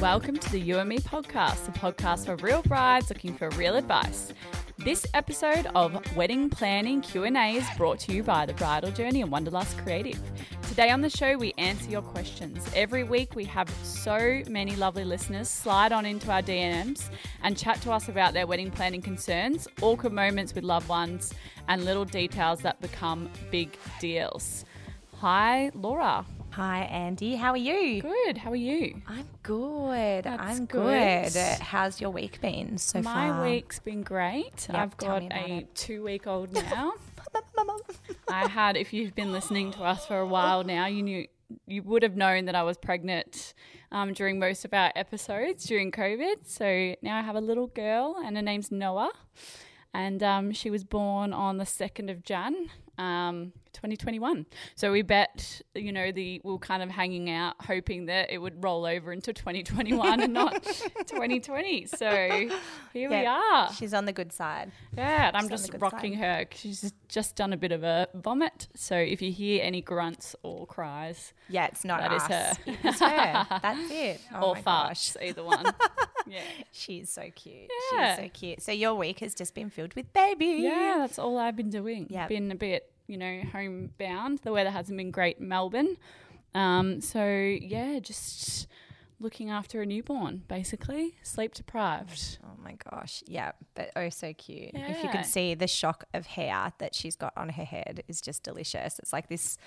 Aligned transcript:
Welcome 0.00 0.36
to 0.36 0.52
the 0.52 0.60
You 0.60 0.78
and 0.78 0.90
Me 0.90 0.98
podcast, 0.98 1.68
a 1.68 1.72
podcast 1.72 2.26
for 2.26 2.36
real 2.36 2.60
brides 2.60 3.08
looking 3.08 3.34
for 3.34 3.48
real 3.50 3.76
advice. 3.76 4.34
This 4.76 5.06
episode 5.14 5.68
of 5.74 5.98
Wedding 6.14 6.50
Planning 6.50 7.00
Q&A 7.00 7.54
is 7.54 7.64
brought 7.78 7.98
to 8.00 8.12
you 8.12 8.22
by 8.22 8.44
The 8.44 8.52
Bridal 8.52 8.90
Journey 8.90 9.22
and 9.22 9.30
Wanderlust 9.30 9.78
Creative. 9.78 10.20
Today 10.68 10.90
on 10.90 11.00
the 11.00 11.08
show, 11.08 11.38
we 11.38 11.54
answer 11.56 11.88
your 11.88 12.02
questions. 12.02 12.68
Every 12.74 13.04
week, 13.04 13.34
we 13.34 13.46
have 13.46 13.70
so 13.82 14.42
many 14.50 14.76
lovely 14.76 15.04
listeners 15.04 15.48
slide 15.48 15.92
on 15.92 16.04
into 16.04 16.30
our 16.30 16.42
DMs 16.42 17.08
and 17.42 17.56
chat 17.56 17.80
to 17.80 17.90
us 17.90 18.10
about 18.10 18.34
their 18.34 18.46
wedding 18.46 18.70
planning 18.70 19.00
concerns, 19.00 19.66
awkward 19.80 20.12
moments 20.12 20.54
with 20.54 20.62
loved 20.62 20.90
ones, 20.90 21.32
and 21.68 21.86
little 21.86 22.04
details 22.04 22.60
that 22.60 22.78
become 22.82 23.30
big 23.50 23.78
deals. 23.98 24.66
Hi, 25.20 25.70
Laura. 25.74 26.26
Hi, 26.56 26.84
Andie. 26.84 27.36
How 27.36 27.50
are 27.50 27.58
you? 27.58 28.00
Good. 28.00 28.38
How 28.38 28.50
are 28.50 28.56
you? 28.56 29.02
I'm 29.06 29.28
good. 29.42 30.24
That's 30.24 30.42
I'm 30.42 30.64
good. 30.64 31.34
good. 31.34 31.58
How's 31.60 32.00
your 32.00 32.08
week 32.08 32.40
been 32.40 32.78
so 32.78 33.02
My 33.02 33.28
far? 33.28 33.44
week's 33.44 33.78
been 33.78 34.02
great. 34.02 34.66
I've 34.70 34.96
got 34.96 35.22
a 35.24 35.50
it. 35.58 35.74
two 35.74 36.02
week 36.02 36.26
old 36.26 36.52
now. 36.70 36.94
I 38.28 38.48
had, 38.48 38.78
if 38.78 38.94
you've 38.94 39.14
been 39.14 39.32
listening 39.32 39.70
to 39.72 39.82
us 39.82 40.06
for 40.06 40.18
a 40.18 40.26
while 40.26 40.64
now, 40.64 40.86
you 40.86 41.02
knew 41.02 41.26
you 41.66 41.82
would 41.82 42.02
have 42.02 42.16
known 42.16 42.46
that 42.46 42.54
I 42.54 42.62
was 42.62 42.78
pregnant 42.78 43.52
um, 43.92 44.14
during 44.14 44.38
most 44.38 44.64
of 44.64 44.72
our 44.72 44.90
episodes 44.96 45.66
during 45.66 45.92
COVID. 45.92 46.36
So 46.46 46.94
now 47.02 47.18
I 47.18 47.20
have 47.20 47.36
a 47.36 47.40
little 47.42 47.66
girl, 47.66 48.16
and 48.24 48.34
her 48.34 48.42
name's 48.42 48.72
Noah, 48.72 49.12
and 49.92 50.22
um, 50.22 50.52
she 50.52 50.70
was 50.70 50.84
born 50.84 51.34
on 51.34 51.58
the 51.58 51.66
second 51.66 52.08
of 52.08 52.22
Jan. 52.22 52.70
Um, 52.96 53.52
2021. 53.76 54.46
So 54.74 54.90
we 54.90 55.02
bet, 55.02 55.60
you 55.74 55.92
know, 55.92 56.10
the 56.10 56.40
we 56.42 56.52
are 56.54 56.58
kind 56.58 56.82
of 56.82 56.90
hanging 56.90 57.30
out, 57.30 57.54
hoping 57.60 58.06
that 58.06 58.30
it 58.32 58.38
would 58.38 58.64
roll 58.64 58.84
over 58.86 59.12
into 59.12 59.32
2021 59.32 60.20
and 60.20 60.32
not 60.32 60.62
2020. 61.06 61.86
So 61.86 62.48
here 62.92 63.10
we 63.10 63.26
are. 63.26 63.72
She's 63.72 63.94
on 63.94 64.06
the 64.06 64.12
good 64.12 64.32
side. 64.32 64.72
Yeah, 64.96 65.28
and 65.28 65.36
I'm 65.36 65.42
She's 65.48 65.68
just 65.68 65.74
rocking 65.78 66.14
side. 66.14 66.20
her 66.20 66.46
she's 66.52 66.92
just 67.08 67.36
done 67.36 67.52
a 67.52 67.56
bit 67.56 67.72
of 67.72 67.84
a 67.84 68.08
vomit. 68.14 68.68
So 68.74 68.96
if 68.96 69.22
you 69.22 69.30
hear 69.30 69.62
any 69.62 69.80
grunts 69.82 70.34
or 70.42 70.66
cries 70.66 71.32
Yeah, 71.48 71.66
it's 71.66 71.84
not 71.84 72.00
That 72.00 72.12
is 72.12 72.22
us. 72.22 72.28
her. 72.28 72.52
It's 72.84 73.00
her. 73.00 73.46
That's 73.62 73.90
it. 73.90 74.20
Oh 74.34 74.50
or 74.50 74.56
gosh. 74.62 75.16
either 75.22 75.44
one. 75.44 75.64
yeah. 76.26 76.40
She's 76.72 77.10
so 77.10 77.30
cute. 77.34 77.70
Yeah. 77.92 78.16
She's 78.16 78.24
so 78.24 78.30
cute. 78.32 78.62
So 78.62 78.72
your 78.72 78.94
week 78.94 79.20
has 79.20 79.34
just 79.34 79.54
been 79.54 79.70
filled 79.70 79.94
with 79.94 80.12
babies. 80.12 80.62
Yeah, 80.64 80.96
that's 80.98 81.18
all 81.18 81.38
I've 81.38 81.56
been 81.56 81.70
doing. 81.70 82.06
Yeah, 82.10 82.26
Been 82.26 82.50
a 82.50 82.54
bit, 82.56 82.90
you 83.06 83.16
know, 83.16 83.40
homebound. 83.52 84.40
The 84.42 84.52
weather 84.52 84.70
hasn't 84.70 84.96
been 84.96 85.10
great 85.10 85.38
in 85.38 85.48
Melbourne. 85.48 85.96
Um, 86.54 87.00
so 87.00 87.24
yeah, 87.26 87.98
just 87.98 88.66
looking 89.18 89.50
after 89.50 89.80
a 89.82 89.86
newborn, 89.86 90.42
basically. 90.48 91.14
Sleep 91.22 91.54
deprived. 91.54 92.38
Oh 92.44 92.60
my 92.62 92.76
gosh. 92.90 93.22
Yeah, 93.26 93.52
but 93.74 93.90
oh 93.96 94.08
so 94.10 94.32
cute. 94.34 94.70
If 94.74 95.02
you 95.02 95.08
can 95.10 95.24
see 95.24 95.54
the 95.54 95.66
shock 95.66 96.04
of 96.14 96.26
hair 96.26 96.72
that 96.78 96.94
she's 96.94 97.16
got 97.16 97.32
on 97.36 97.48
her 97.50 97.64
head 97.64 98.02
is 98.08 98.20
just 98.20 98.42
delicious. 98.42 98.98
It's 98.98 99.12
like 99.12 99.28
this 99.28 99.58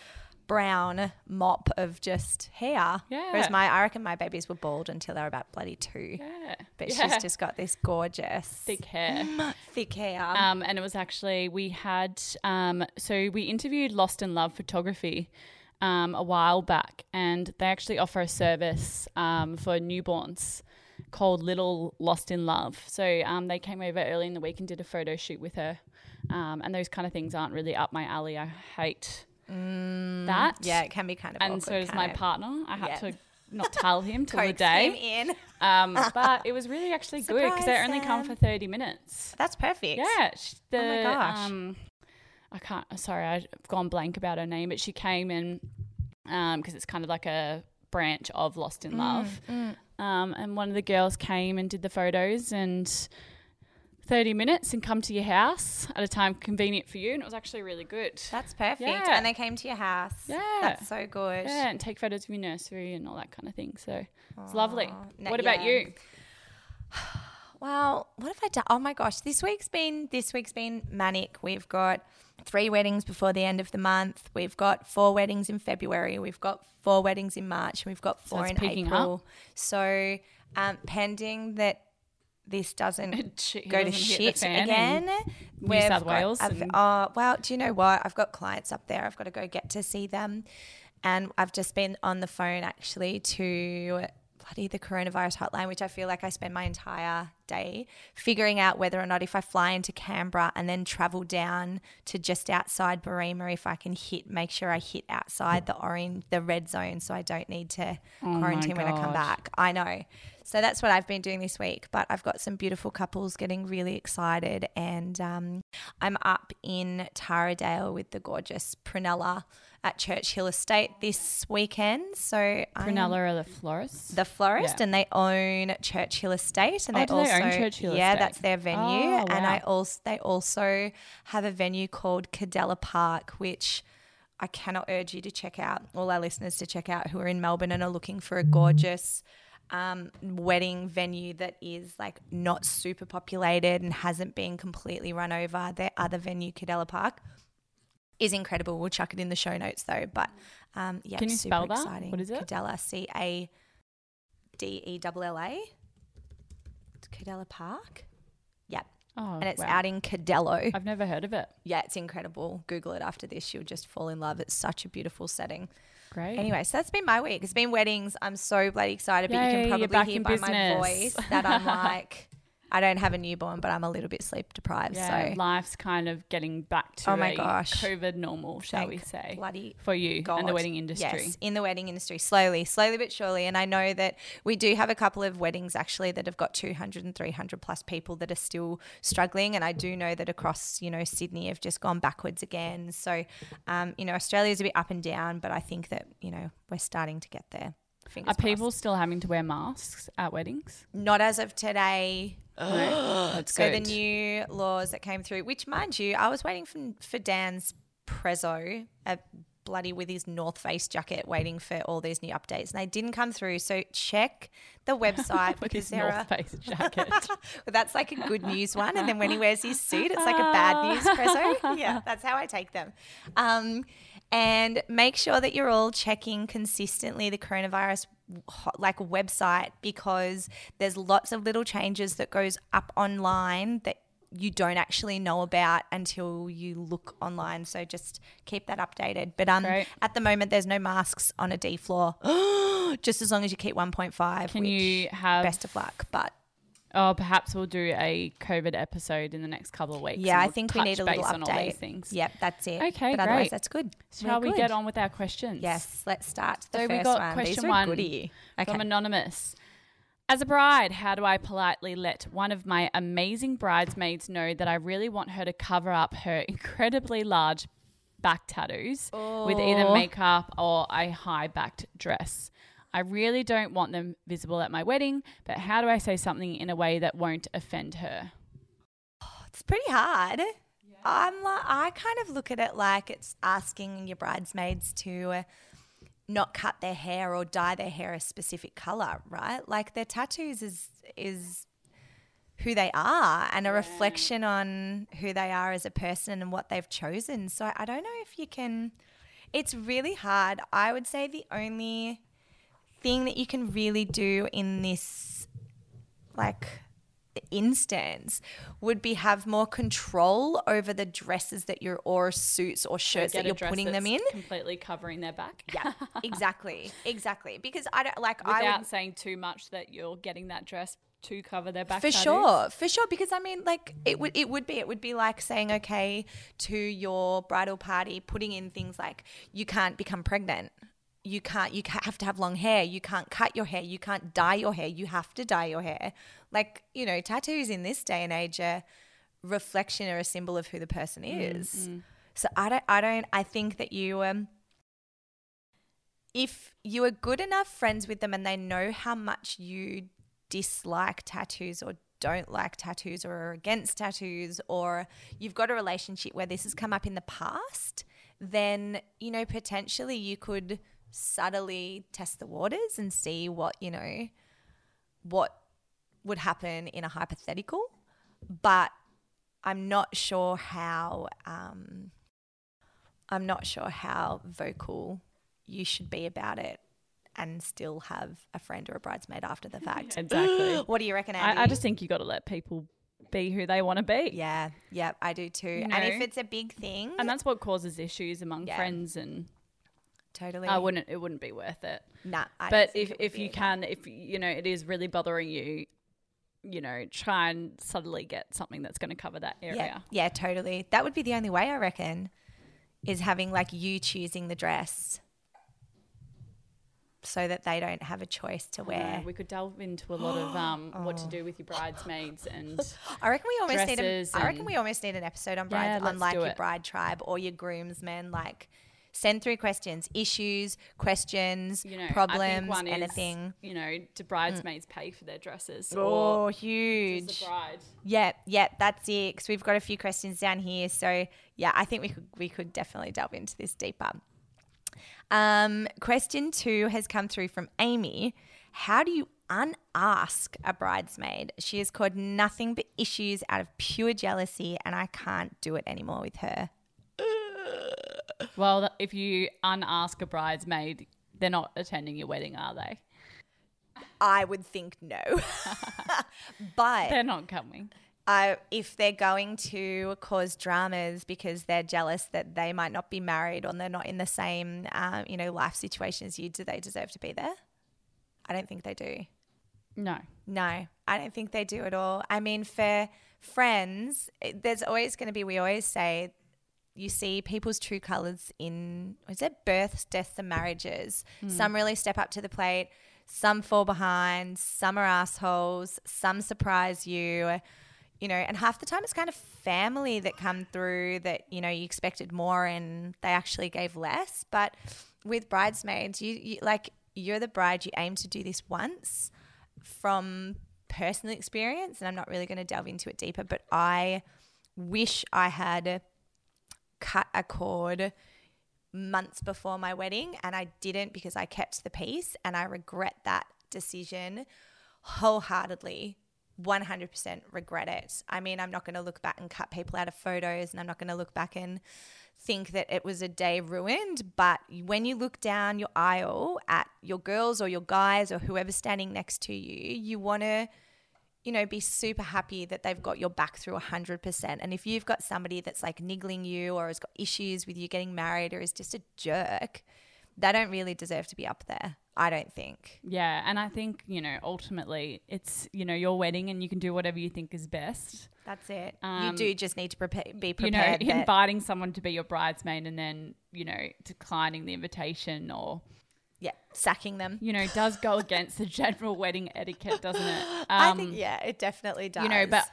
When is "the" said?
24.33-24.39, 34.45-34.53, 40.69-40.77, 50.75-50.81, 51.81-51.89, 73.33-73.43, 73.71-73.77, 84.35-84.39, 92.21-92.27, 94.67-94.79, 105.65-105.75, 106.29-106.41, 118.11-118.19, 123.35-123.43, 124.09-124.25, 149.29-149.35, 180.47-180.53, 181.53-181.61, 203.85-203.89, 214.83-214.97, 227.29-227.37, 240.13-240.21, 249.43-249.47, 256.71-256.79, 301.27-301.45, 310.93-311.05, 340.79-340.87, 357.15-357.21, 362.39-362.45, 379.69-379.79, 401.21-401.33, 404.49-404.55, 427.39-427.45, 464.17-464.25, 482.41-482.49, 488.79-488.85, 497.39-497.47, 511.83-511.89, 554.65-554.73, 558.57-558.65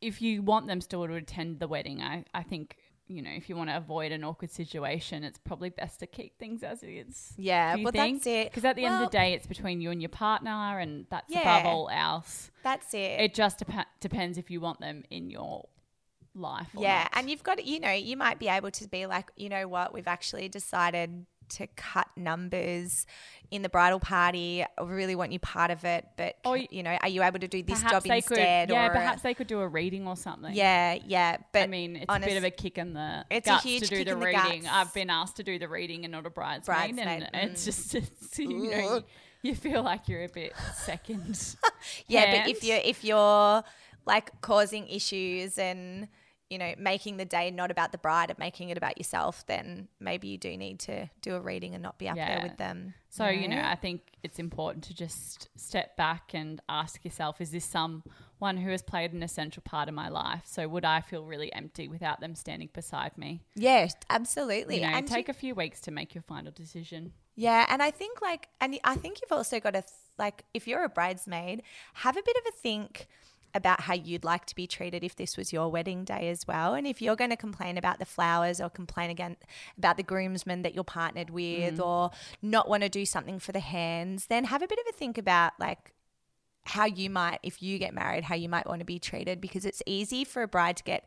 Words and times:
if 0.00 0.22
you 0.22 0.42
want 0.42 0.66
them 0.68 0.80
still 0.80 1.06
to 1.06 1.14
attend 1.14 1.58
the 1.60 1.66
wedding, 1.68 2.00
I, 2.00 2.24
I 2.32 2.42
think, 2.44 2.76
you 3.08 3.20
know, 3.20 3.30
if 3.34 3.48
you 3.48 3.56
want 3.56 3.70
to 3.70 3.76
avoid 3.76 4.12
an 4.12 4.22
awkward 4.22 4.50
situation, 4.52 5.24
it's 5.24 5.38
probably 5.38 5.70
best 5.70 5.98
to 6.00 6.06
keep 6.06 6.38
things 6.38 6.62
as 6.62 6.82
is. 6.84 7.32
yeah, 7.36 7.74
well 7.76 7.90
think? 7.90 8.18
that's 8.18 8.26
it. 8.28 8.50
Because 8.50 8.64
at 8.64 8.76
the 8.76 8.84
end 8.84 8.94
of 9.02 9.10
the 9.10 9.16
day, 9.18 9.32
it's 9.32 9.46
between 9.46 9.80
you 9.80 9.90
and 9.90 10.00
your 10.00 10.10
partner, 10.10 10.78
and 10.78 11.06
that's 11.10 11.34
above 11.34 11.64
all 11.66 11.88
else. 11.92 12.50
that's 12.62 12.94
it. 12.94 13.20
It 13.20 13.34
just 13.34 13.58
dep- 13.58 13.86
depends 14.00 14.38
if 14.38 14.50
you 14.50 14.60
want 14.60 14.78
them 14.80 15.02
in 15.10 15.30
your 15.30 15.66
life. 16.34 16.68
Or 16.76 16.82
yeah, 16.82 17.02
not. 17.04 17.10
and 17.14 17.30
you've 17.30 17.42
got 17.42 17.64
you 17.64 17.80
know 17.80 17.90
you 17.90 18.16
might 18.16 18.38
be 18.38 18.46
able 18.46 18.70
to 18.70 18.86
be 18.86 19.06
like 19.06 19.30
you 19.36 19.48
know 19.48 19.66
what 19.66 19.92
we've 19.92 20.06
actually 20.06 20.48
decided 20.48 21.26
to 21.50 21.66
cut 21.76 22.08
numbers 22.16 23.06
in 23.50 23.62
the 23.62 23.68
bridal 23.68 24.00
party. 24.00 24.62
I 24.62 24.82
really 24.82 25.14
want 25.14 25.32
you 25.32 25.38
part 25.38 25.70
of 25.70 25.84
it, 25.84 26.06
but 26.16 26.36
Or 26.44 26.56
you 26.56 26.82
know, 26.82 26.96
are 27.00 27.08
you 27.08 27.22
able 27.22 27.38
to 27.38 27.48
do 27.48 27.62
this 27.62 27.82
job 27.82 28.04
instead? 28.06 28.68
could, 28.68 28.74
yeah, 28.74 28.88
perhaps 28.90 29.22
they 29.22 29.34
could 29.34 29.46
do 29.46 29.60
a 29.60 29.68
reading 29.68 30.06
or 30.06 30.16
something. 30.16 30.54
yeah, 30.54 30.98
yeah. 31.06 31.38
But 31.52 31.62
I 31.62 31.66
mean, 31.66 31.96
it's 31.96 32.14
a 32.14 32.20
bit 32.20 32.36
of 32.36 32.44
a 32.44 32.50
kick 32.50 32.78
in 32.78 32.94
the 32.94 33.24
It's 33.30 33.46
a 33.46 33.52
guts 33.52 33.64
huge 33.64 33.82
to 33.84 33.88
do 33.88 34.04
the 34.04 34.12
in 34.12 34.20
the 34.20 34.26
reading. 34.26 34.66
I've 34.68 34.92
been 34.92 35.10
asked 35.10 35.36
to 35.36 35.42
do 35.42 35.58
the 35.58 35.68
reading 35.68 36.04
and 36.04 36.12
not 36.12 36.26
a 36.26 36.30
bridesmaid, 36.30 36.96
Bridesmaid, 36.96 37.28
and 37.32 37.50
it's 37.50 37.62
mm. 37.62 37.64
just 37.64 37.94
it's, 37.94 38.38
you 38.38 38.70
know 38.70 38.96
you, 38.96 39.04
you 39.42 39.54
feel 39.54 39.82
like 39.82 40.08
you're 40.08 40.24
a 40.24 40.28
bit 40.28 40.52
second. 40.74 41.56
yeah, 42.08 42.42
but 42.42 42.50
if 42.50 42.64
you're 42.64 42.80
if 42.84 43.04
you're 43.04 43.62
like 44.06 44.40
causing 44.40 44.88
issues 44.88 45.58
and 45.58 46.08
you 46.50 46.58
know 46.58 46.72
making 46.78 47.16
the 47.18 47.24
day 47.24 47.50
not 47.50 47.70
about 47.70 47.92
the 47.92 47.98
bride 47.98 48.30
and 48.30 48.38
making 48.38 48.70
it 48.70 48.78
about 48.78 48.96
yourself, 48.98 49.46
then 49.46 49.88
maybe 50.00 50.28
you 50.28 50.38
do 50.38 50.56
need 50.56 50.78
to 50.80 51.08
do 51.20 51.34
a 51.34 51.40
reading 51.40 51.74
and 51.74 51.82
not 51.82 51.98
be 51.98 52.08
up 52.08 52.16
there 52.16 52.40
with 52.42 52.56
them. 52.56 52.94
So, 53.10 53.26
you 53.28 53.48
know, 53.48 53.62
I 53.64 53.74
think 53.74 54.02
it's 54.22 54.38
important 54.38 54.84
to 54.84 54.94
just 54.94 55.48
step 55.56 55.96
back 55.96 56.34
and 56.34 56.60
ask 56.68 57.04
yourself 57.04 57.40
is 57.40 57.50
this 57.50 57.64
someone 57.64 58.56
who 58.58 58.70
has 58.70 58.82
played 58.82 59.12
an 59.12 59.22
essential 59.22 59.62
part 59.64 59.88
of 59.88 59.94
my 59.94 60.08
life? 60.08 60.42
So, 60.44 60.68
would 60.68 60.84
I 60.84 61.00
feel 61.00 61.24
really 61.24 61.52
empty 61.52 61.88
without 61.88 62.20
them 62.20 62.34
standing 62.34 62.68
beside 62.72 63.16
me? 63.16 63.40
Yes, 63.54 63.94
absolutely. 64.10 64.76
You 64.76 64.82
know, 64.82 64.88
and 64.88 65.06
take 65.08 65.28
you- 65.28 65.32
a 65.32 65.34
few 65.34 65.54
weeks 65.54 65.80
to 65.82 65.90
make 65.90 66.14
your 66.14 66.22
final 66.22 66.52
decision. 66.52 67.12
yeah, 67.34 67.66
and 67.68 67.82
I 67.82 67.90
think 67.90 68.20
like, 68.20 68.48
and 68.60 68.78
I 68.84 68.96
think 68.96 69.20
you've 69.22 69.32
also 69.32 69.58
got 69.60 69.74
to 69.74 69.82
like, 70.18 70.44
if 70.52 70.66
you're 70.66 70.82
a 70.84 70.88
bridesmaid, 70.88 71.62
have 71.94 72.16
a 72.16 72.22
bit 72.22 72.36
of 72.36 72.42
a 72.48 72.52
think 72.52 73.06
about 73.54 73.82
how 73.82 73.94
you'd 73.94 74.24
like 74.24 74.44
to 74.46 74.54
be 74.54 74.66
treated 74.66 75.02
if 75.02 75.16
this 75.16 75.36
was 75.36 75.52
your 75.52 75.70
wedding 75.70 76.04
day 76.04 76.28
as 76.28 76.46
well. 76.46 76.74
And 76.74 76.86
if 76.86 77.00
you're 77.00 77.16
going 77.16 77.30
to 77.30 77.36
complain 77.36 77.78
about 77.78 77.98
the 77.98 78.04
flowers 78.04 78.60
or 78.60 78.68
complain 78.68 79.10
again 79.10 79.36
about 79.76 79.96
the 79.96 80.02
groomsmen 80.02 80.62
that 80.62 80.74
you're 80.74 80.84
partnered 80.84 81.30
with 81.30 81.78
mm. 81.78 81.86
or 81.86 82.10
not 82.42 82.68
want 82.68 82.82
to 82.82 82.88
do 82.88 83.04
something 83.04 83.38
for 83.38 83.52
the 83.52 83.60
hands, 83.60 84.26
then 84.26 84.44
have 84.44 84.62
a 84.62 84.68
bit 84.68 84.78
of 84.78 84.84
a 84.88 84.92
think 84.92 85.18
about 85.18 85.52
like 85.58 85.92
how 86.64 86.84
you 86.84 87.08
might, 87.08 87.38
if 87.42 87.62
you 87.62 87.78
get 87.78 87.94
married, 87.94 88.24
how 88.24 88.34
you 88.34 88.48
might 88.48 88.66
want 88.66 88.80
to 88.80 88.84
be 88.84 88.98
treated 88.98 89.40
because 89.40 89.64
it's 89.64 89.82
easy 89.86 90.24
for 90.24 90.42
a 90.42 90.48
bride 90.48 90.76
to 90.76 90.84
get 90.84 91.04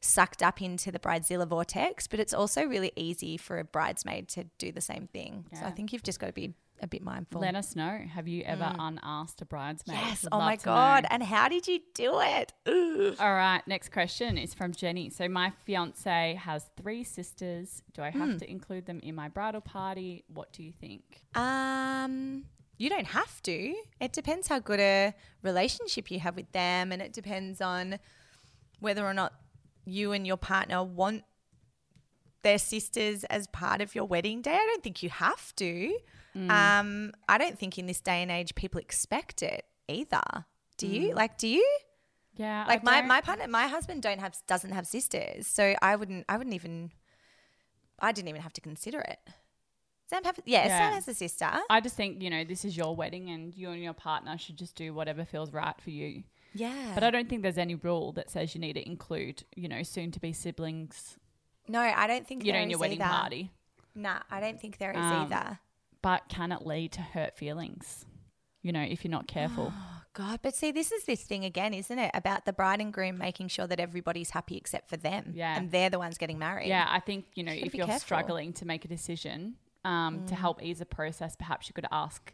sucked 0.00 0.42
up 0.42 0.62
into 0.62 0.90
the 0.90 0.98
bridezilla 0.98 1.46
vortex, 1.46 2.06
but 2.06 2.18
it's 2.20 2.32
also 2.34 2.64
really 2.64 2.92
easy 2.96 3.36
for 3.36 3.58
a 3.58 3.64
bridesmaid 3.64 4.28
to 4.28 4.44
do 4.58 4.72
the 4.72 4.80
same 4.80 5.06
thing. 5.12 5.46
So 5.58 5.64
I 5.66 5.70
think 5.70 5.92
you've 5.92 6.02
just 6.02 6.18
got 6.18 6.28
to 6.28 6.32
be 6.32 6.54
a 6.82 6.86
bit 6.86 7.02
mindful. 7.02 7.42
Let 7.42 7.54
us 7.54 7.76
know. 7.76 7.98
Have 8.14 8.26
you 8.26 8.42
ever 8.44 8.72
unasked 8.78 9.42
a 9.42 9.44
bridesmaid? 9.44 9.98
yes. 10.00 10.22
Would 10.22 10.30
Oh 10.32 10.38
my 10.38 10.56
God. 10.56 11.02
know. 11.02 11.08
And 11.10 11.22
how 11.22 11.50
did 11.50 11.68
you 11.68 11.80
do 11.94 12.18
it? 12.22 12.54
All 13.20 13.34
right, 13.34 13.60
next 13.66 13.92
question 13.92 14.38
is 14.38 14.54
from 14.54 14.72
Jenny. 14.72 15.10
So, 15.10 15.28
my 15.28 15.52
fiance 15.66 16.40
has 16.42 16.64
three 16.80 17.04
sisters. 17.04 17.82
Do 17.92 18.00
I 18.00 18.08
have 18.08 18.30
Hmm. 18.30 18.36
to 18.38 18.50
include 18.50 18.86
them 18.86 19.00
in 19.02 19.14
my 19.14 19.28
bridal 19.28 19.60
party? 19.60 20.24
What 20.32 20.54
do 20.54 20.62
you 20.62 20.72
think? 20.72 21.02
Um, 21.34 22.44
you 22.78 22.88
don't 22.88 23.08
have 23.08 23.42
to. 23.42 23.74
It 24.00 24.14
depends 24.14 24.48
how 24.48 24.58
good 24.60 24.80
a 24.80 25.12
relationship 25.42 26.10
you 26.10 26.20
have 26.20 26.34
with 26.36 26.50
them, 26.52 26.92
and 26.92 27.02
it 27.02 27.12
depends 27.12 27.60
on 27.60 27.98
whether 28.78 29.04
or 29.04 29.12
not 29.12 29.34
you 29.84 30.12
and 30.12 30.26
your 30.26 30.36
partner 30.36 30.82
want 30.82 31.24
their 32.42 32.58
sisters 32.58 33.24
as 33.24 33.46
part 33.48 33.80
of 33.80 33.94
your 33.94 34.04
wedding 34.04 34.40
day. 34.42 34.52
I 34.54 34.66
don't 34.66 34.82
think 34.82 35.02
you 35.02 35.10
have 35.10 35.54
to. 35.56 35.94
Um, 36.34 37.12
I 37.28 37.38
don't 37.38 37.58
think 37.58 37.76
in 37.76 37.86
this 37.86 38.00
day 38.00 38.22
and 38.22 38.30
age 38.30 38.54
people 38.54 38.80
expect 38.80 39.42
it 39.42 39.64
either. 39.88 40.22
Do 40.76 40.86
you? 40.86 41.12
Like, 41.12 41.38
do 41.38 41.48
you? 41.48 41.66
Yeah, 42.36 42.64
I 42.64 42.68
Like 42.68 42.84
my, 42.84 43.00
don't- 43.00 43.08
my 43.08 43.20
partner, 43.20 43.48
my 43.48 43.66
husband 43.66 44.02
don't 44.02 44.20
have 44.20 44.34
doesn't 44.46 44.70
have 44.72 44.86
sisters, 44.86 45.46
so 45.46 45.74
I 45.82 45.96
wouldn't 45.96 46.24
I 46.28 46.36
wouldn't 46.38 46.54
even 46.54 46.92
I 47.98 48.12
didn't 48.12 48.28
even 48.28 48.40
have 48.42 48.52
to 48.54 48.60
consider 48.60 49.00
it. 49.00 49.18
Sam 50.06 50.24
have 50.24 50.38
yeah, 50.46 50.66
Yeah. 50.66 50.78
Sam 50.78 50.92
has 50.94 51.08
a 51.08 51.14
sister. 51.14 51.50
I 51.68 51.80
just 51.80 51.96
think, 51.96 52.22
you 52.22 52.30
know, 52.30 52.44
this 52.44 52.64
is 52.64 52.76
your 52.76 52.94
wedding 52.96 53.28
and 53.30 53.54
you 53.54 53.70
and 53.70 53.82
your 53.82 53.92
partner 53.92 54.38
should 54.38 54.56
just 54.56 54.74
do 54.76 54.94
whatever 54.94 55.24
feels 55.24 55.52
right 55.52 55.74
for 55.82 55.90
you. 55.90 56.22
Yeah, 56.54 56.92
But 56.94 57.04
I 57.04 57.10
don't 57.10 57.28
think 57.28 57.42
there's 57.42 57.58
any 57.58 57.74
rule 57.76 58.12
that 58.12 58.28
says 58.30 58.54
you 58.54 58.60
need 58.60 58.72
to 58.74 58.86
include, 58.86 59.44
you 59.54 59.68
know, 59.68 59.82
soon 59.82 60.10
to 60.12 60.20
be 60.20 60.32
siblings, 60.32 61.16
no, 61.68 61.80
I 61.80 62.06
don't 62.08 62.26
think 62.26 62.44
you 62.44 62.52
know, 62.52 62.58
in 62.58 62.70
your 62.70 62.78
wedding 62.80 63.00
either. 63.00 63.10
party. 63.12 63.50
Nah, 63.94 64.20
I 64.30 64.40
don't 64.40 64.60
think 64.60 64.78
there 64.78 64.90
is 64.90 64.96
Um, 64.96 65.32
either. 65.32 65.60
But 66.02 66.28
can 66.28 66.50
it 66.50 66.66
lead 66.66 66.92
to 66.92 67.02
hurt 67.02 67.36
feelings? 67.36 68.04
You 68.62 68.72
know, 68.72 68.82
if 68.82 69.04
you're 69.04 69.10
not 69.10 69.28
careful. 69.28 69.72
Oh 69.74 70.02
God, 70.12 70.40
but 70.42 70.54
see, 70.56 70.72
this 70.72 70.90
is 70.90 71.04
this 71.04 71.22
thing 71.22 71.44
again, 71.44 71.72
isn't 71.72 71.98
it? 71.98 72.10
About 72.14 72.44
the 72.44 72.52
bride 72.52 72.80
and 72.80 72.92
groom 72.92 73.16
making 73.18 73.48
sure 73.48 73.66
that 73.68 73.78
everybody's 73.78 74.30
happy 74.30 74.56
except 74.56 74.88
for 74.88 74.96
them. 74.96 75.32
Yeah. 75.36 75.56
and 75.56 75.70
they're 75.70 75.90
the 75.90 75.98
ones 76.00 76.18
getting 76.18 76.38
married. 76.38 76.66
yeah, 76.68 76.86
I 76.88 76.98
think, 76.98 77.26
you 77.36 77.44
know, 77.44 77.52
Gotta 77.52 77.66
if 77.66 77.74
you're 77.74 77.86
careful. 77.86 78.00
Mm. 78.00 78.04
struggling 78.04 78.52
to 78.54 78.64
make 78.66 78.84
a 78.84 78.88
decision 78.88 79.54
um, 79.84 80.26
to 80.26 80.34
help 80.34 80.62
ease 80.62 80.80
the 80.80 80.86
process, 80.86 81.36
perhaps 81.36 81.68
you 81.68 81.74
could 81.74 81.86
ask 81.92 82.32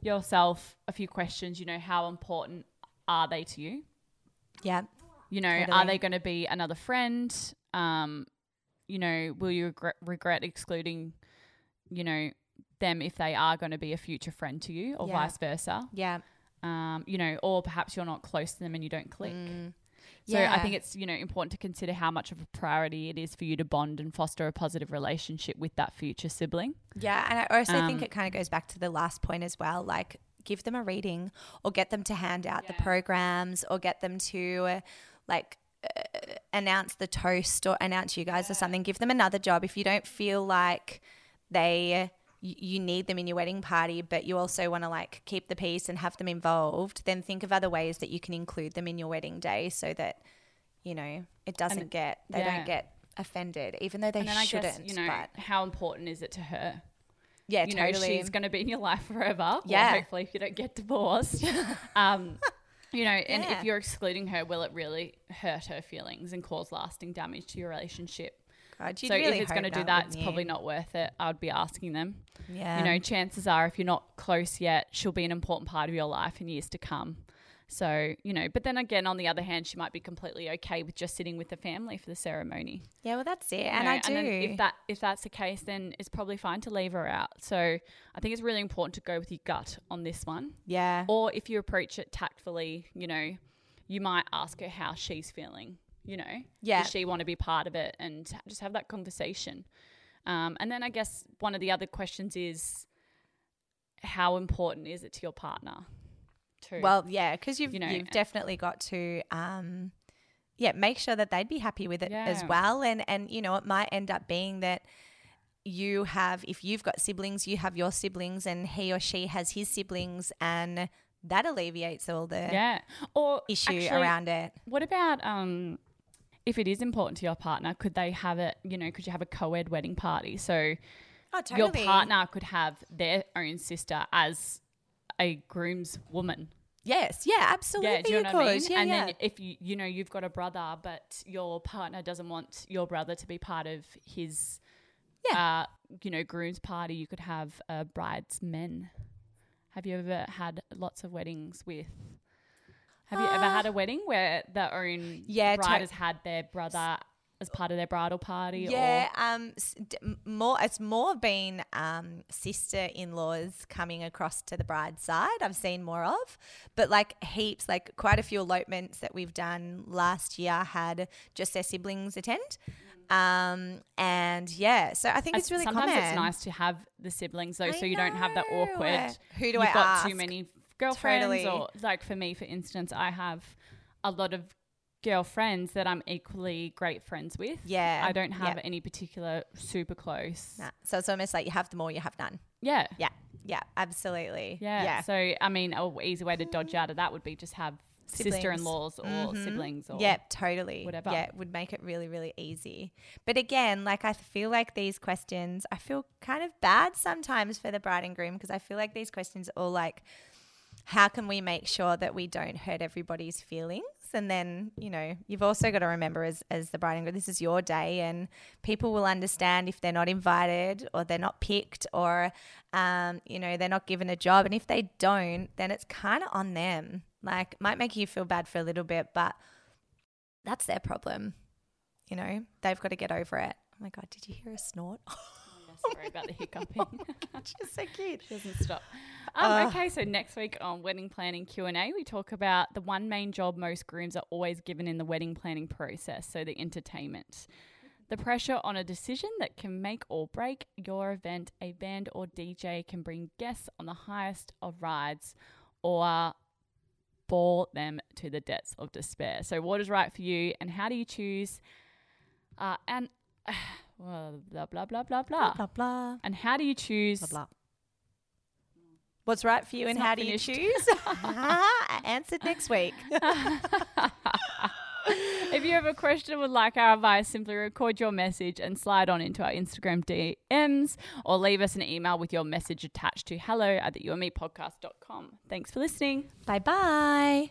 yourself 0.00 0.76
a 0.88 0.92
few 0.92 1.06
questions. 1.08 1.60
You 1.60 1.66
know, 1.66 1.78
how 1.78 2.08
important 2.08 2.64
are 3.08 3.26
they 3.26 3.44
to 3.44 3.60
you? 3.60 3.82
yeah, 4.62 4.82
You 5.30 5.40
know, 5.40 5.64
are 5.72 5.86
they 5.86 5.98
going 5.98 6.12
to 6.12 6.20
be 6.20 6.46
another 6.46 6.74
friend? 6.74 7.34
Um, 7.74 8.26
you 8.88 8.98
know, 8.98 9.34
will 9.38 9.50
you 9.50 9.66
regret, 9.66 9.94
regret 10.04 10.42
excluding, 10.44 11.12
you 11.90 12.04
know, 12.04 12.30
them 12.80 13.02
if 13.02 13.14
they 13.16 13.34
are 13.34 13.56
going 13.56 13.72
to 13.72 13.78
be 13.78 13.92
a 13.92 13.96
future 13.96 14.30
friend 14.30 14.60
to 14.62 14.72
you, 14.72 14.94
or 14.96 15.08
Yeah. 15.08 15.14
vice 15.14 15.38
versa? 15.38 15.88
yeah. 15.92 16.18
Um, 16.62 17.04
you 17.06 17.18
know, 17.18 17.38
or 17.42 17.62
perhaps 17.62 17.94
you're 17.94 18.04
not 18.04 18.22
close 18.22 18.52
to 18.54 18.58
them 18.58 18.74
and 18.74 18.82
you 18.82 18.90
don't 18.90 19.10
click. 19.10 19.32
Mm. 19.32 19.74
So 20.26 20.36
I 20.44 20.58
think 20.60 20.74
it's 20.74 20.94
you 20.96 21.06
know 21.06 21.14
important 21.14 21.52
to 21.52 21.58
consider 21.58 21.92
how 21.92 22.10
much 22.10 22.32
of 22.32 22.40
a 22.42 22.46
priority 22.46 23.08
it 23.10 23.16
is 23.16 23.34
for 23.34 23.44
you 23.44 23.56
to 23.56 23.64
bond 23.64 23.98
and 24.00 24.12
foster 24.14 24.46
a 24.46 24.52
positive 24.52 24.90
relationship 24.92 25.56
with 25.56 25.74
that 25.76 25.94
future 25.94 26.28
sibling. 26.28 26.74
Yeah, 26.96 27.24
and 27.30 27.38
I 27.38 27.58
also 27.58 27.72
think 27.86 27.98
Um, 27.98 28.02
it 28.04 28.10
kind 28.10 28.26
of 28.26 28.32
goes 28.38 28.48
back 28.48 28.66
to 28.68 28.78
the 28.78 28.90
last 28.90 29.22
point 29.22 29.42
as 29.44 29.58
well. 29.58 29.82
Like, 29.84 30.20
give 30.48 30.64
them 30.64 30.74
a 30.74 30.82
reading, 30.82 31.30
or 31.62 31.70
get 31.70 31.90
them 31.90 32.02
to 32.10 32.14
hand 32.14 32.44
out 32.46 32.66
the 32.66 32.72
programs, 32.88 33.64
or 33.70 33.78
get 33.78 34.00
them 34.00 34.18
to, 34.18 34.64
uh, 34.74 34.80
like, 35.28 35.58
uh, 35.84 36.34
announce 36.52 36.94
the 36.96 37.06
toast 37.06 37.66
or 37.66 37.76
announce 37.80 38.16
you 38.16 38.24
guys 38.24 38.50
or 38.50 38.54
something. 38.54 38.82
Give 38.82 38.98
them 38.98 39.10
another 39.10 39.38
job 39.38 39.64
if 39.64 39.76
you 39.76 39.84
don't 39.84 40.06
feel 40.06 40.44
like 40.44 41.00
they 41.50 42.10
you, 42.40 42.78
need 42.78 43.06
them 43.08 43.18
in 43.18 43.26
your 43.26 43.36
wedding 43.36 43.62
party, 43.62 44.00
but 44.02 44.24
you 44.24 44.38
also 44.38 44.70
want 44.70 44.84
to 44.84 44.88
like 44.88 45.22
keep 45.24 45.48
the 45.48 45.56
peace 45.56 45.88
and 45.88 45.98
have 45.98 46.16
them 46.18 46.28
involved. 46.28 47.02
Then 47.04 47.22
think 47.22 47.42
of 47.42 47.52
other 47.52 47.68
ways 47.68 47.98
that 47.98 48.10
you 48.10 48.20
can 48.20 48.34
include 48.34 48.74
them 48.74 48.86
in 48.86 48.98
your 48.98 49.08
wedding 49.08 49.40
day 49.40 49.68
so 49.70 49.92
that 49.94 50.22
you 50.84 50.94
know 50.94 51.24
it 51.46 51.56
doesn't 51.56 51.90
get 51.90 52.20
they 52.30 52.38
yeah. 52.38 52.56
don't 52.56 52.66
get 52.66 52.92
offended, 53.16 53.76
even 53.80 54.00
though 54.00 54.10
they 54.12 54.20
And 54.20 54.48
shouldn't. 54.48 54.78
guess 54.78 54.80
you 54.84 54.94
know 54.94 55.08
but 55.08 55.42
how 55.42 55.64
important 55.64 56.08
is 56.08 56.22
it 56.22 56.30
to 56.32 56.40
her? 56.40 56.82
Yeah, 57.48 57.64
you 57.64 57.74
know, 57.74 57.86
totally. 57.86 58.18
she's 58.18 58.30
going 58.30 58.42
to 58.42 58.50
be 58.50 58.60
in 58.60 58.68
your 58.68 58.78
life 58.78 59.02
forever. 59.06 59.60
Yeah. 59.64 59.92
Hopefully, 59.92 60.22
if 60.22 60.34
you 60.34 60.40
don't 60.40 60.54
get 60.54 60.74
divorced. 60.74 61.44
um, 61.96 62.38
you 62.92 63.04
know, 63.04 63.10
and 63.10 63.42
Yeah. 63.42 63.58
if 63.58 63.64
you're 63.64 63.76
excluding 63.78 64.26
her, 64.28 64.44
will 64.44 64.62
it 64.62 64.72
really 64.72 65.14
hurt 65.30 65.66
her 65.66 65.82
feelings 65.82 66.32
and 66.32 66.42
cause 66.42 66.70
lasting 66.72 67.12
damage 67.14 67.46
to 67.48 67.58
your 67.58 67.70
relationship? 67.70 68.38
God, 68.78 68.98
so 68.98 69.14
really 69.14 69.38
if 69.38 69.42
it's 69.42 69.50
going 69.50 69.64
to 69.64 69.70
do 69.70 69.82
that, 69.84 70.06
it's 70.06 70.16
probably 70.16 70.44
not 70.44 70.62
worth 70.62 70.94
it. 70.94 71.10
I 71.18 71.26
would 71.28 71.40
be 71.40 71.50
asking 71.50 71.94
them. 71.94 72.16
Yeah. 72.48 72.78
You 72.78 72.84
know, 72.84 72.98
chances 72.98 73.46
are, 73.46 73.66
if 73.66 73.76
you're 73.78 73.86
not 73.86 74.04
close 74.16 74.60
yet, 74.60 74.86
she'll 74.92 75.10
be 75.10 75.24
an 75.24 75.32
important 75.32 75.68
part 75.68 75.88
of 75.88 75.94
your 75.94 76.04
life 76.04 76.40
in 76.40 76.48
years 76.48 76.68
to 76.70 76.78
come. 76.78 77.16
So, 77.70 78.14
you 78.22 78.32
know, 78.32 78.48
but 78.48 78.64
then 78.64 78.78
again, 78.78 79.06
on 79.06 79.18
the 79.18 79.28
other 79.28 79.42
hand, 79.42 79.66
she 79.66 79.76
might 79.76 79.92
be 79.92 80.00
completely 80.00 80.48
okay 80.52 80.82
with 80.82 80.94
just 80.94 81.14
sitting 81.14 81.36
with 81.36 81.50
the 81.50 81.56
family 81.56 81.98
for 81.98 82.06
the 82.06 82.16
ceremony. 82.16 82.82
Yeah, 83.02 83.16
well, 83.16 83.24
that's 83.24 83.52
it. 83.52 83.56
you 83.58 83.62
And 83.64 83.84
know, 83.84 83.90
I 83.90 83.98
do. 83.98 84.14
then 84.14 84.24
if 84.26 84.56
that 84.56 84.74
if 84.88 85.00
that's 85.00 85.22
the 85.22 85.28
case, 85.28 85.60
then 85.60 85.94
it's 85.98 86.08
probably 86.08 86.38
fine 86.38 86.62
to 86.62 86.70
leave 86.70 86.92
her 86.92 87.06
out. 87.06 87.28
So 87.42 87.56
I 87.58 88.20
think 88.20 88.32
it's 88.32 88.40
really 88.42 88.60
important 88.62 88.94
to 88.94 89.00
go 89.02 89.18
with 89.18 89.30
your 89.30 89.40
gut 89.44 89.78
on 89.90 90.02
this 90.02 90.24
one. 90.24 90.52
yeah. 90.64 91.04
Or 91.08 91.30
if 91.34 91.50
you 91.50 91.58
approach 91.58 91.98
it 91.98 92.10
tactfully, 92.10 92.86
you 92.94 93.06
know, 93.06 93.36
you 93.86 94.00
might 94.00 94.24
ask 94.32 94.60
her 94.60 94.68
how 94.68 94.94
she's 94.94 95.30
feeling. 95.30 95.76
You 96.04 96.16
know, 96.16 96.42
Yeah. 96.62 96.82
does 96.82 96.90
she 96.90 97.04
want 97.04 97.18
to 97.20 97.26
be 97.26 97.36
part 97.36 97.66
of 97.66 97.74
it, 97.74 97.94
and 98.00 98.30
just 98.48 98.62
have 98.62 98.72
that 98.72 98.88
conversation. 98.88 99.66
Um, 100.24 100.56
and 100.58 100.72
then 100.72 100.82
I 100.82 100.88
guess 100.88 101.22
one 101.40 101.54
of 101.54 101.60
the 101.60 101.70
other 101.70 101.86
questions 101.86 102.34
is, 102.34 102.86
how 104.02 104.36
important 104.36 104.86
is 104.88 105.04
it 105.04 105.12
to 105.14 105.20
your 105.22 105.32
partner? 105.32 105.84
Too. 106.60 106.80
Well, 106.82 107.04
yeah, 107.08 107.36
because 107.36 107.60
you've 107.60 107.74
You 107.74 107.80
know, 107.80 107.88
you've 107.88 108.10
definitely 108.10 108.56
got 108.56 108.80
to 108.80 109.22
um, 109.30 109.92
yeah, 110.56 110.72
make 110.72 110.98
sure 110.98 111.14
that 111.16 111.30
they'd 111.30 111.48
be 111.48 111.58
happy 111.58 111.88
with 111.88 112.02
it 112.02 112.12
as 112.12 112.44
well. 112.44 112.82
And 112.82 113.08
and 113.08 113.30
you 113.30 113.42
know, 113.42 113.54
it 113.56 113.64
might 113.64 113.88
end 113.92 114.10
up 114.10 114.26
being 114.28 114.60
that 114.60 114.82
you 115.64 116.04
have 116.04 116.44
if 116.46 116.64
you've 116.64 116.82
got 116.82 117.00
siblings, 117.00 117.46
you 117.46 117.56
have 117.56 117.76
your 117.76 117.92
siblings, 117.92 118.46
and 118.46 118.66
he 118.66 118.92
or 118.92 119.00
she 119.00 119.26
has 119.26 119.52
his 119.52 119.68
siblings, 119.68 120.32
and 120.40 120.88
that 121.24 121.46
alleviates 121.46 122.08
all 122.08 122.26
the 122.26 122.48
yeah. 122.52 122.80
Or 123.14 123.42
issue 123.48 123.72
actually, 123.72 123.88
around 123.88 124.28
it. 124.28 124.52
What 124.64 124.82
about 124.82 125.24
um, 125.24 125.78
if 126.44 126.58
it 126.58 126.66
is 126.66 126.82
important 126.82 127.18
to 127.18 127.26
your 127.26 127.36
partner? 127.36 127.74
Could 127.74 127.94
they 127.94 128.10
have 128.10 128.38
it? 128.38 128.56
You 128.64 128.78
know, 128.78 128.90
could 128.90 129.06
you 129.06 129.12
have 129.12 129.22
a 129.22 129.26
co-ed 129.26 129.68
wedding 129.68 129.94
party? 129.94 130.36
So 130.36 130.74
Oh, 131.32 131.42
your 131.56 131.70
partner 131.70 132.26
could 132.30 132.44
have 132.44 132.76
their 132.90 133.24
own 133.36 133.58
sister 133.58 134.06
as 134.12 134.60
a 135.20 135.36
groom's 135.48 135.98
woman. 136.10 136.48
Yes, 136.84 137.24
yeah, 137.26 137.34
absolutely. 137.48 137.90
Yeah, 137.90 138.02
do 138.02 138.12
you 138.12 138.22
know 138.22 138.32
what 138.32 138.48
I 138.48 138.52
mean? 138.54 138.62
Yeah, 138.70 138.80
and 138.80 138.88
yeah. 138.88 139.04
then 139.06 139.14
if 139.20 139.38
you 139.38 139.56
you 139.60 139.76
know 139.76 139.84
you've 139.84 140.10
got 140.10 140.24
a 140.24 140.28
brother, 140.30 140.76
but 140.82 141.22
your 141.26 141.60
partner 141.60 142.00
doesn't 142.02 142.28
want 142.28 142.64
your 142.68 142.86
brother 142.86 143.14
to 143.14 143.26
be 143.26 143.36
part 143.36 143.66
of 143.66 143.84
his, 144.06 144.60
Yeah. 145.30 145.64
uh, 145.64 145.66
you 146.02 146.10
know, 146.10 146.22
groom's 146.24 146.58
party, 146.58 146.94
you 146.94 147.06
could 147.06 147.20
have 147.20 147.60
a 147.68 147.72
uh, 147.72 147.84
bridesmen. 147.84 148.88
Have 149.70 149.84
you 149.86 149.98
ever 149.98 150.24
had 150.28 150.60
lots 150.74 151.04
of 151.04 151.12
weddings 151.12 151.62
with? 151.66 151.86
Have 153.06 153.20
you 153.20 153.26
ever 153.26 153.44
had 153.44 153.64
a 153.66 153.72
wedding 153.72 154.02
where 154.06 154.44
the 154.52 154.74
own 154.74 155.00
Uh, 155.00 155.24
Yeah, 155.26 155.56
to- 155.56 155.62
bride 155.62 155.80
has 155.80 155.90
had 155.90 156.18
their 156.24 156.42
brother 156.44 156.98
as 157.40 157.48
part 157.50 157.70
of 157.70 157.76
their 157.76 157.86
bridal 157.86 158.18
party? 158.18 158.66
Yeah, 158.70 159.08
um, 159.16 159.52
s- 159.56 159.74
d- 159.86 159.96
m- 160.02 160.18
more. 160.24 160.56
It's 160.60 160.80
more 160.80 161.14
been 161.14 161.62
um, 161.72 162.24
sister-in-laws 162.30 163.66
coming 163.68 164.02
across 164.04 164.42
to 164.42 164.56
the 164.56 164.64
bride's 164.64 165.02
side. 165.02 165.38
I've 165.40 165.56
seen 165.56 165.82
more 165.84 166.04
of, 166.04 166.38
but 166.76 166.90
like 166.90 167.22
heaps, 167.24 167.68
like 167.68 167.94
quite 167.96 168.18
a 168.18 168.22
few 168.22 168.40
elopements 168.40 168.98
that 168.98 169.14
we've 169.14 169.34
done 169.34 169.84
last 169.86 170.38
year 170.38 170.64
had 170.64 171.08
just 171.34 171.54
their 171.54 171.62
siblings 171.62 172.16
attend. 172.16 172.58
Um, 173.10 173.80
and 173.96 174.50
yeah, 174.50 174.92
so 174.92 175.08
I 175.08 175.20
think 175.22 175.36
Or 175.36 175.38
it's 175.38 175.50
really 175.50 175.64
sometimes 175.64 175.90
common. 175.90 176.04
it's 176.04 176.16
nice 176.16 176.42
to 176.42 176.50
have 176.50 176.76
the 176.98 177.10
siblings 177.10 177.56
though, 177.56 177.66
I 177.66 177.70
so 177.70 177.86
you 177.86 177.96
don't 177.96 178.14
have 178.16 178.34
that 178.34 178.44
awkward. 178.52 179.16
Who 179.38 179.44
do 179.46 179.52
you've 179.52 179.62
I 179.62 179.72
got 179.72 180.06
too 180.06 180.14
many 180.14 180.46
girlfriends, 180.78 181.24
Totally. 181.24 181.46
or 181.46 181.68
like 181.82 182.02
for 182.04 182.14
me, 182.14 182.34
for 182.34 182.44
instance, 182.44 182.92
I 182.92 183.10
have 183.10 183.42
a 184.04 184.10
lot 184.10 184.34
of 184.34 184.42
girlfriends 185.02 185.72
that 185.72 185.86
I'm 185.86 186.02
equally 186.06 186.72
great 186.76 187.02
friends 187.04 187.38
with. 187.38 187.58
Yeah, 187.64 188.02
I 188.04 188.12
don't 188.12 188.32
have 188.32 188.56
yeah. 188.56 188.62
any 188.64 188.80
particular 188.80 189.44
super 189.54 189.94
close. 189.94 190.54
Nah, 190.58 190.70
So 190.84 190.98
it's 190.98 191.08
almost 191.08 191.34
like 191.34 191.46
you 191.46 191.52
have 191.52 191.70
them 191.70 191.80
or 191.80 191.90
you 191.90 192.00
have 192.00 192.18
none. 192.18 192.38
Yeah. 192.60 192.86
Yeah, 192.98 193.08
yeah, 193.44 193.60
absolutely. 193.76 194.58
yeah, 194.60 194.82
yeah. 194.82 195.00
So 195.02 195.34
I 195.40 195.48
mean, 195.48 195.72
a 195.72 196.00
easy 196.00 196.24
way 196.24 196.36
to 196.36 196.44
dodge 196.44 196.74
out 196.74 196.90
of 196.90 196.96
that 196.96 197.12
would 197.12 197.22
be 197.22 197.36
just 197.36 197.54
have 197.54 197.74
sister-in-laws 198.06 198.98
or 198.98 199.04
Mhm. 199.04 199.44
siblings 199.44 199.90
or 199.90 200.00
yeah, 200.00 200.16
totally. 200.30 200.84
whatever. 200.84 201.10
Yeah, 201.10 201.24
it 201.24 201.34
would 201.34 201.52
make 201.52 201.72
it 201.72 201.82
really, 201.82 202.08
really 202.08 202.32
easy. 202.36 202.92
But 203.26 203.36
again, 203.36 203.84
like 203.84 204.04
I 204.04 204.12
feel 204.14 204.50
like 204.50 204.74
these 204.74 204.98
questions, 204.98 205.66
I 205.70 205.76
feel 205.76 206.06
kind 206.20 206.42
of 206.42 206.50
bad 206.60 206.96
sometimes 206.96 207.58
for 207.58 207.70
the 207.70 207.78
bride 207.80 208.04
and 208.04 208.16
groom 208.16 208.34
because 208.34 208.50
I 208.50 208.58
feel 208.58 208.76
like 208.78 208.94
these 208.94 209.10
questions 209.10 209.48
are 209.50 209.62
all 209.62 209.70
like, 209.70 210.02
how 210.84 211.08
can 211.08 211.28
we 211.28 211.40
make 211.42 211.66
sure 211.66 211.96
that 211.98 212.14
we 212.14 212.26
don't 212.26 212.56
hurt 212.56 212.80
everybody's 212.80 213.40
feelings? 213.42 213.84
And 214.14 214.30
then, 214.30 214.72
you 214.76 214.90
know, 214.90 215.16
you've 215.26 215.42
also 215.42 215.70
got 215.70 215.80
to 215.80 215.86
remember 215.86 216.24
as, 216.24 216.42
as 216.50 216.70
the 216.70 216.78
bride 216.78 216.94
and 216.94 217.04
groom, 217.04 217.14
this 217.14 217.28
is 217.28 217.40
your 217.40 217.62
day, 217.62 218.00
and 218.00 218.28
people 218.62 218.92
will 218.92 219.04
understand 219.04 219.68
if 219.68 219.80
they're 219.80 219.92
not 219.92 220.08
invited 220.08 220.88
or 220.94 221.04
they're 221.04 221.18
not 221.18 221.40
picked 221.40 221.86
or, 221.92 222.32
um, 222.72 223.20
you 223.26 223.38
know, 223.38 223.56
they're 223.56 223.68
not 223.68 223.86
given 223.86 224.10
a 224.10 224.16
job. 224.16 224.46
And 224.46 224.54
if 224.54 224.66
they 224.66 224.90
don't, 224.98 225.48
then 225.56 225.70
it's 225.70 225.84
kind 225.84 226.22
of 226.22 226.28
on 226.32 226.54
them. 226.54 227.02
Like, 227.22 227.56
might 227.60 227.78
make 227.78 227.96
you 227.96 228.06
feel 228.06 228.24
bad 228.24 228.48
for 228.48 228.58
a 228.58 228.62
little 228.62 228.84
bit, 228.84 229.08
but 229.14 229.34
that's 230.44 230.66
their 230.66 230.80
problem. 230.80 231.34
You 232.08 232.16
know, 232.16 232.44
they've 232.62 232.80
got 232.80 232.88
to 232.88 232.96
get 232.96 233.12
over 233.12 233.36
it. 233.36 233.54
Oh 233.72 233.76
my 233.80 233.90
God, 233.90 234.06
did 234.10 234.26
you 234.28 234.34
hear 234.34 234.54
a 234.54 234.58
snort? 234.58 235.00
Sorry 235.92 236.08
about 236.08 236.26
the 236.26 236.32
hiccuping. 236.32 236.86
She's 237.44 237.72
so 237.72 237.82
cute. 237.94 238.22
She 238.28 238.34
doesn't 238.34 238.58
stop. 238.62 238.82
Um, 239.34 239.68
okay, 239.68 239.88
so 239.88 240.02
next 240.02 240.36
week 240.36 240.56
on 240.60 240.82
wedding 240.82 241.08
planning 241.08 241.46
Q 241.46 241.66
and 241.66 241.76
A, 241.76 241.92
we 241.94 242.04
talk 242.04 242.32
about 242.32 242.74
the 242.74 242.80
one 242.80 243.08
main 243.08 243.32
job 243.32 243.56
most 243.56 243.86
grooms 243.86 244.16
are 244.16 244.24
always 244.30 244.60
given 244.60 244.88
in 244.88 244.98
the 244.98 245.04
wedding 245.04 245.34
planning 245.34 245.68
process. 245.68 246.26
So 246.26 246.44
the 246.44 246.58
entertainment, 246.58 247.46
the 248.08 248.16
pressure 248.16 248.60
on 248.64 248.76
a 248.76 248.84
decision 248.84 249.30
that 249.38 249.56
can 249.56 249.80
make 249.80 250.04
or 250.08 250.28
break 250.28 250.66
your 250.76 251.12
event. 251.12 251.52
A 251.60 251.72
band 251.72 252.08
or 252.12 252.26
DJ 252.26 252.86
can 252.86 253.02
bring 253.02 253.30
guests 253.38 253.68
on 253.78 253.86
the 253.86 253.94
highest 253.94 254.52
of 254.62 254.76
rides, 254.80 255.34
or 255.82 256.32
bore 257.28 257.68
them 257.74 258.00
to 258.16 258.30
the 258.30 258.40
depths 258.40 258.74
of 258.78 258.90
despair. 258.90 259.40
So 259.42 259.60
what 259.60 259.80
is 259.80 259.88
right 259.88 260.12
for 260.12 260.22
you, 260.22 260.54
and 260.60 260.70
how 260.70 260.88
do 260.88 260.94
you 260.94 261.04
choose? 261.04 261.60
Uh, 262.56 262.76
and 262.88 263.08
well, 263.46 263.56
blah 263.98 264.66
blah 264.66 264.84
blah 264.84 265.02
blah 265.02 265.22
blah. 265.22 265.54
Blah, 265.54 265.66
blah, 265.66 266.16
And 266.24 266.34
how 266.34 266.56
do 266.56 266.64
you 266.64 266.74
choose? 266.74 267.20
blah, 267.20 267.28
blah. 267.28 267.46
What's 269.24 269.44
right 269.44 269.66
for 269.66 269.76
you 269.76 269.86
It's 269.86 269.96
and 269.96 270.02
how 270.02 270.14
do 270.14 270.24
you 270.24 270.38
choose? 270.38 270.88
Answered 272.04 272.44
next 272.44 272.70
week. 272.70 272.94
if 275.52 275.64
you 275.64 275.72
have 275.72 275.84
a 275.84 275.92
question 275.92 276.34
or 276.34 276.38
would 276.38 276.50
like 276.50 276.78
our 276.78 276.94
advice, 276.94 277.28
simply 277.28 277.54
record 277.54 278.00
your 278.00 278.10
message 278.10 278.58
and 278.58 278.78
slide 278.78 279.10
on 279.10 279.20
into 279.20 279.42
our 279.44 279.50
Instagram 279.52 280.02
DMs 280.04 280.96
or 281.26 281.36
leave 281.36 281.60
us 281.60 281.74
an 281.76 281.82
email 281.82 282.18
with 282.18 282.32
your 282.32 282.44
message 282.44 282.84
attached 282.84 283.26
to 283.26 283.36
hello 283.36 283.76
at 283.76 283.92
the 283.92 284.00
podcast.com. 284.00 285.32
Thanks 285.48 285.70
for 285.70 285.80
listening. 285.80 286.30
bye 286.46 286.58
bye. 286.58 287.50